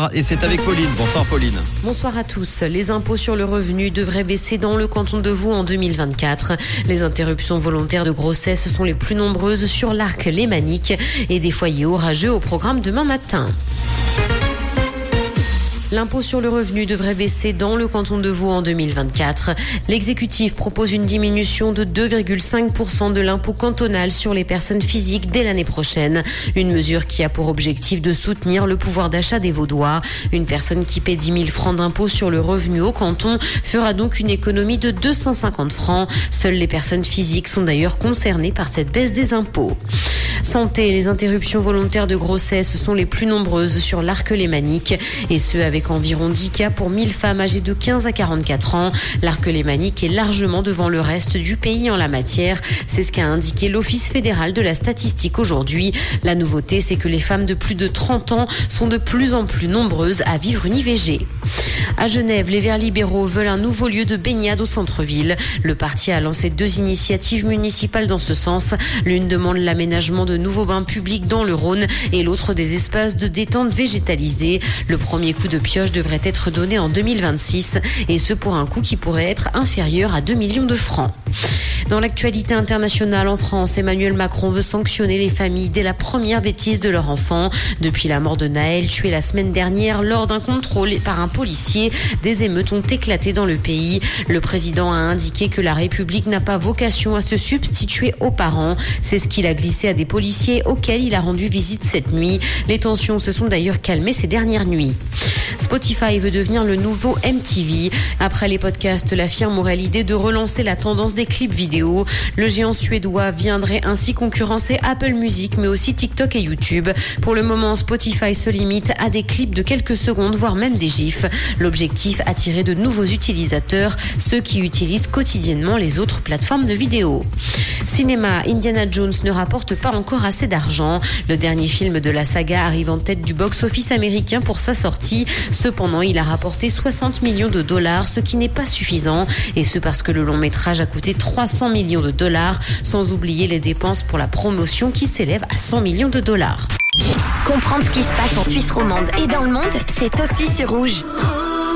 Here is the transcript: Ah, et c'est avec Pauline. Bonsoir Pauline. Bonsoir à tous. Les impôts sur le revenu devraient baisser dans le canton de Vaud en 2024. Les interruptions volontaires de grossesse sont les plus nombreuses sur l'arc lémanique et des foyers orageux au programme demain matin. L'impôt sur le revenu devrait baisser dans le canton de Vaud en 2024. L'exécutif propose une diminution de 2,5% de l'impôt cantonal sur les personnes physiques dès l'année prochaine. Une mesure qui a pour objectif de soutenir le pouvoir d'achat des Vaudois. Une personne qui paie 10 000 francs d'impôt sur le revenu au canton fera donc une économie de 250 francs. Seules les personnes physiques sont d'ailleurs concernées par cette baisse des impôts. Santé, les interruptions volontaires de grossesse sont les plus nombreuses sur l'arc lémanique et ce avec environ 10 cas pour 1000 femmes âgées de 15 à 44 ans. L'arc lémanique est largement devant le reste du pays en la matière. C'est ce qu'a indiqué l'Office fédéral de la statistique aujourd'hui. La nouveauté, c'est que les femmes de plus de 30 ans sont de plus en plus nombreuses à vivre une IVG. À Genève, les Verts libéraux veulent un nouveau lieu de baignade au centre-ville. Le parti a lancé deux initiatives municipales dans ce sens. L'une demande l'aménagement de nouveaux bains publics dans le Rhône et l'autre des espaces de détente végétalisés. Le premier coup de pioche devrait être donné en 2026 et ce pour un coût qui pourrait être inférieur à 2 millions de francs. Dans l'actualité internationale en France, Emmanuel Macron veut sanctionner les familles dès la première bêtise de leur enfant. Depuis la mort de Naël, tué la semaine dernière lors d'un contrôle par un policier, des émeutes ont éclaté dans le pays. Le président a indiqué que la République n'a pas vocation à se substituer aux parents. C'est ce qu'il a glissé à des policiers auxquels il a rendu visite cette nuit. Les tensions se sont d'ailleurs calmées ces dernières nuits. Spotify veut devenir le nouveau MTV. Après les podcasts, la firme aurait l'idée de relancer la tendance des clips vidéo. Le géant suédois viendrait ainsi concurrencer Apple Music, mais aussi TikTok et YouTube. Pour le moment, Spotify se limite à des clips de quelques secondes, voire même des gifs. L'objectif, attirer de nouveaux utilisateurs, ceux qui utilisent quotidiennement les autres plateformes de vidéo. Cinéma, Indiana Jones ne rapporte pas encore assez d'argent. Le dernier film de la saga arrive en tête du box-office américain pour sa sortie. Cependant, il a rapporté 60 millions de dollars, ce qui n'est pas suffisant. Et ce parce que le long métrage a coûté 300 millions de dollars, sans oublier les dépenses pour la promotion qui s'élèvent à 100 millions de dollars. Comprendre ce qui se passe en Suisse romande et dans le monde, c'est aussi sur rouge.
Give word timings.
Ah, 0.00 0.10
et 0.12 0.22
c'est 0.22 0.44
avec 0.44 0.62
Pauline. 0.62 0.86
Bonsoir 0.96 1.24
Pauline. 1.24 1.58
Bonsoir 1.82 2.16
à 2.16 2.22
tous. 2.22 2.60
Les 2.60 2.92
impôts 2.92 3.16
sur 3.16 3.34
le 3.34 3.44
revenu 3.44 3.90
devraient 3.90 4.22
baisser 4.22 4.56
dans 4.56 4.76
le 4.76 4.86
canton 4.86 5.18
de 5.18 5.28
Vaud 5.28 5.50
en 5.50 5.64
2024. 5.64 6.52
Les 6.86 7.02
interruptions 7.02 7.58
volontaires 7.58 8.04
de 8.04 8.12
grossesse 8.12 8.72
sont 8.72 8.84
les 8.84 8.94
plus 8.94 9.16
nombreuses 9.16 9.66
sur 9.66 9.92
l'arc 9.92 10.26
lémanique 10.26 10.96
et 11.28 11.40
des 11.40 11.50
foyers 11.50 11.84
orageux 11.84 12.30
au 12.30 12.38
programme 12.38 12.80
demain 12.80 13.02
matin. 13.02 13.50
L'impôt 15.90 16.20
sur 16.20 16.42
le 16.42 16.50
revenu 16.50 16.84
devrait 16.84 17.14
baisser 17.14 17.54
dans 17.54 17.74
le 17.74 17.88
canton 17.88 18.18
de 18.18 18.28
Vaud 18.28 18.50
en 18.50 18.60
2024. 18.60 19.52
L'exécutif 19.88 20.54
propose 20.54 20.92
une 20.92 21.06
diminution 21.06 21.72
de 21.72 21.82
2,5% 21.82 23.14
de 23.14 23.20
l'impôt 23.22 23.54
cantonal 23.54 24.10
sur 24.10 24.34
les 24.34 24.44
personnes 24.44 24.82
physiques 24.82 25.30
dès 25.30 25.44
l'année 25.44 25.64
prochaine. 25.64 26.24
Une 26.56 26.72
mesure 26.72 27.06
qui 27.06 27.24
a 27.24 27.30
pour 27.30 27.48
objectif 27.48 28.02
de 28.02 28.12
soutenir 28.12 28.66
le 28.66 28.76
pouvoir 28.76 29.08
d'achat 29.08 29.38
des 29.38 29.50
Vaudois. 29.50 30.02
Une 30.30 30.44
personne 30.44 30.84
qui 30.84 31.00
paie 31.00 31.16
10 31.16 31.32
000 31.32 31.46
francs 31.46 31.76
d'impôt 31.76 32.06
sur 32.06 32.30
le 32.30 32.40
revenu 32.40 32.82
au 32.82 32.92
canton 32.92 33.38
fera 33.40 33.94
donc 33.94 34.20
une 34.20 34.28
économie 34.28 34.76
de 34.76 34.90
250 34.90 35.72
francs. 35.72 36.10
Seules 36.30 36.56
les 36.56 36.68
personnes 36.68 37.04
physiques 37.04 37.48
sont 37.48 37.62
d'ailleurs 37.62 37.96
concernées 37.96 38.52
par 38.52 38.68
cette 38.68 38.92
baisse 38.92 39.14
des 39.14 39.32
impôts. 39.32 39.74
Santé, 40.48 40.92
les 40.92 41.08
interruptions 41.08 41.60
volontaires 41.60 42.06
de 42.06 42.16
grossesse 42.16 42.78
sont 42.78 42.94
les 42.94 43.04
plus 43.04 43.26
nombreuses 43.26 43.80
sur 43.80 44.00
l'arc 44.00 44.30
lémanique 44.30 44.98
et 45.28 45.38
ce 45.38 45.58
avec 45.58 45.90
environ 45.90 46.30
10 46.30 46.48
cas 46.48 46.70
pour 46.70 46.88
1000 46.88 47.12
femmes 47.12 47.42
âgées 47.42 47.60
de 47.60 47.74
15 47.74 48.06
à 48.06 48.12
44 48.12 48.74
ans. 48.74 48.90
L'arc 49.20 49.44
lémanique 49.44 50.02
est 50.02 50.08
largement 50.08 50.62
devant 50.62 50.88
le 50.88 51.02
reste 51.02 51.36
du 51.36 51.58
pays 51.58 51.90
en 51.90 51.98
la 51.98 52.08
matière. 52.08 52.62
C'est 52.86 53.02
ce 53.02 53.12
qu'a 53.12 53.26
indiqué 53.26 53.68
l'Office 53.68 54.08
fédéral 54.08 54.54
de 54.54 54.62
la 54.62 54.74
statistique 54.74 55.38
aujourd'hui. 55.38 55.92
La 56.22 56.34
nouveauté, 56.34 56.80
c'est 56.80 56.96
que 56.96 57.08
les 57.08 57.20
femmes 57.20 57.44
de 57.44 57.52
plus 57.52 57.74
de 57.74 57.86
30 57.86 58.32
ans 58.32 58.46
sont 58.70 58.86
de 58.86 58.96
plus 58.96 59.34
en 59.34 59.44
plus 59.44 59.68
nombreuses 59.68 60.22
à 60.24 60.38
vivre 60.38 60.64
une 60.64 60.78
IVG. 60.78 61.26
À 61.98 62.06
Genève, 62.06 62.48
les 62.48 62.60
Verts 62.60 62.78
libéraux 62.78 63.26
veulent 63.26 63.48
un 63.48 63.58
nouveau 63.58 63.88
lieu 63.88 64.06
de 64.06 64.16
baignade 64.16 64.62
au 64.62 64.66
centre-ville. 64.66 65.36
Le 65.62 65.74
parti 65.74 66.10
a 66.10 66.20
lancé 66.20 66.48
deux 66.48 66.78
initiatives 66.78 67.44
municipales 67.44 68.06
dans 68.06 68.18
ce 68.18 68.32
sens. 68.32 68.74
L'une 69.04 69.28
demande 69.28 69.58
l'aménagement 69.58 70.24
de 70.24 70.37
nouveaux 70.38 70.64
bains 70.64 70.82
publics 70.82 71.26
dans 71.26 71.44
le 71.44 71.54
Rhône 71.54 71.86
et 72.12 72.22
l'autre 72.22 72.54
des 72.54 72.74
espaces 72.74 73.16
de 73.16 73.26
détente 73.26 73.72
végétalisés. 73.72 74.60
Le 74.86 74.96
premier 74.98 75.34
coup 75.34 75.48
de 75.48 75.58
pioche 75.58 75.92
devrait 75.92 76.20
être 76.24 76.50
donné 76.50 76.78
en 76.78 76.88
2026 76.88 77.78
et 78.08 78.18
ce 78.18 78.34
pour 78.34 78.54
un 78.54 78.66
coût 78.66 78.80
qui 78.80 78.96
pourrait 78.96 79.30
être 79.30 79.50
inférieur 79.54 80.14
à 80.14 80.20
2 80.20 80.34
millions 80.34 80.66
de 80.66 80.74
francs. 80.74 81.12
Dans 81.88 82.00
l'actualité 82.00 82.52
internationale 82.52 83.28
en 83.28 83.38
France, 83.38 83.78
Emmanuel 83.78 84.12
Macron 84.12 84.50
veut 84.50 84.60
sanctionner 84.60 85.16
les 85.16 85.30
familles 85.30 85.70
dès 85.70 85.82
la 85.82 85.94
première 85.94 86.42
bêtise 86.42 86.80
de 86.80 86.90
leur 86.90 87.08
enfant. 87.08 87.48
Depuis 87.80 88.08
la 88.08 88.20
mort 88.20 88.36
de 88.36 88.46
Naël, 88.46 88.88
tué 88.88 89.10
la 89.10 89.22
semaine 89.22 89.52
dernière 89.52 90.02
lors 90.02 90.26
d'un 90.26 90.38
contrôle 90.38 90.90
par 91.02 91.18
un 91.18 91.28
policier, 91.28 91.90
des 92.22 92.44
émeutes 92.44 92.72
ont 92.72 92.82
éclaté 92.82 93.32
dans 93.32 93.46
le 93.46 93.56
pays. 93.56 94.00
Le 94.28 94.40
président 94.42 94.92
a 94.92 94.96
indiqué 94.96 95.48
que 95.48 95.62
la 95.62 95.72
République 95.72 96.26
n'a 96.26 96.40
pas 96.40 96.58
vocation 96.58 97.16
à 97.16 97.22
se 97.22 97.38
substituer 97.38 98.14
aux 98.20 98.30
parents. 98.30 98.76
C'est 99.00 99.18
ce 99.18 99.26
qu'il 99.26 99.46
a 99.46 99.54
glissé 99.54 99.88
à 99.88 99.94
des 99.94 100.04
policiers 100.04 100.62
auxquels 100.66 101.02
il 101.02 101.14
a 101.14 101.20
rendu 101.20 101.48
visite 101.48 101.84
cette 101.84 102.12
nuit. 102.12 102.38
Les 102.68 102.78
tensions 102.78 103.18
se 103.18 103.32
sont 103.32 103.46
d'ailleurs 103.46 103.80
calmées 103.80 104.12
ces 104.12 104.26
dernières 104.26 104.66
nuits. 104.66 104.92
Spotify 105.68 106.18
veut 106.18 106.30
devenir 106.30 106.64
le 106.64 106.76
nouveau 106.76 107.18
MTV. 107.22 107.90
Après 108.20 108.48
les 108.48 108.56
podcasts, 108.56 109.12
la 109.12 109.28
firme 109.28 109.58
aurait 109.58 109.76
l'idée 109.76 110.02
de 110.02 110.14
relancer 110.14 110.62
la 110.62 110.76
tendance 110.76 111.12
des 111.12 111.26
clips 111.26 111.52
vidéo. 111.52 112.06
Le 112.38 112.48
géant 112.48 112.72
suédois 112.72 113.32
viendrait 113.32 113.82
ainsi 113.84 114.14
concurrencer 114.14 114.78
Apple 114.82 115.12
Music, 115.12 115.58
mais 115.58 115.66
aussi 115.68 115.92
TikTok 115.92 116.36
et 116.36 116.40
YouTube. 116.40 116.88
Pour 117.20 117.34
le 117.34 117.42
moment, 117.42 117.76
Spotify 117.76 118.34
se 118.34 118.48
limite 118.48 118.94
à 118.98 119.10
des 119.10 119.22
clips 119.22 119.54
de 119.54 119.60
quelques 119.60 119.98
secondes, 119.98 120.36
voire 120.36 120.54
même 120.54 120.78
des 120.78 120.88
gifs. 120.88 121.26
L'objectif, 121.58 122.22
attirer 122.24 122.64
de 122.64 122.72
nouveaux 122.72 123.04
utilisateurs, 123.04 123.94
ceux 124.16 124.40
qui 124.40 124.60
utilisent 124.60 125.06
quotidiennement 125.06 125.76
les 125.76 125.98
autres 125.98 126.22
plateformes 126.22 126.64
de 126.64 126.72
vidéo. 126.72 127.26
Cinéma, 127.84 128.42
Indiana 128.46 128.90
Jones 128.90 129.12
ne 129.22 129.30
rapporte 129.30 129.74
pas 129.74 129.90
encore 129.90 130.24
assez 130.24 130.46
d'argent. 130.46 131.02
Le 131.28 131.36
dernier 131.36 131.68
film 131.68 132.00
de 132.00 132.10
la 132.10 132.24
saga 132.24 132.64
arrive 132.64 132.88
en 132.88 132.96
tête 132.96 133.20
du 133.20 133.34
box-office 133.34 133.92
américain 133.92 134.40
pour 134.40 134.58
sa 134.58 134.72
sortie. 134.72 135.26
Cependant, 135.60 136.02
il 136.02 136.18
a 136.18 136.22
rapporté 136.22 136.70
60 136.70 137.20
millions 137.20 137.48
de 137.48 137.62
dollars, 137.62 138.06
ce 138.06 138.20
qui 138.20 138.36
n'est 138.36 138.48
pas 138.48 138.64
suffisant. 138.64 139.26
Et 139.56 139.64
ce 139.64 139.80
parce 139.80 140.04
que 140.04 140.12
le 140.12 140.22
long 140.22 140.36
métrage 140.36 140.80
a 140.80 140.86
coûté 140.86 141.14
300 141.14 141.70
millions 141.70 142.00
de 142.00 142.12
dollars, 142.12 142.60
sans 142.84 143.10
oublier 143.10 143.48
les 143.48 143.58
dépenses 143.58 144.04
pour 144.04 144.18
la 144.18 144.28
promotion 144.28 144.92
qui 144.92 145.08
s'élèvent 145.08 145.46
à 145.52 145.56
100 145.56 145.80
millions 145.80 146.10
de 146.10 146.20
dollars. 146.20 146.68
Comprendre 147.44 147.82
ce 147.82 147.90
qui 147.90 148.04
se 148.04 148.14
passe 148.14 148.38
en 148.38 148.48
Suisse 148.48 148.70
romande 148.70 149.10
et 149.20 149.26
dans 149.26 149.42
le 149.42 149.50
monde, 149.50 149.64
c'est 149.88 150.12
aussi 150.20 150.46
sur 150.46 150.70
rouge. 150.70 151.02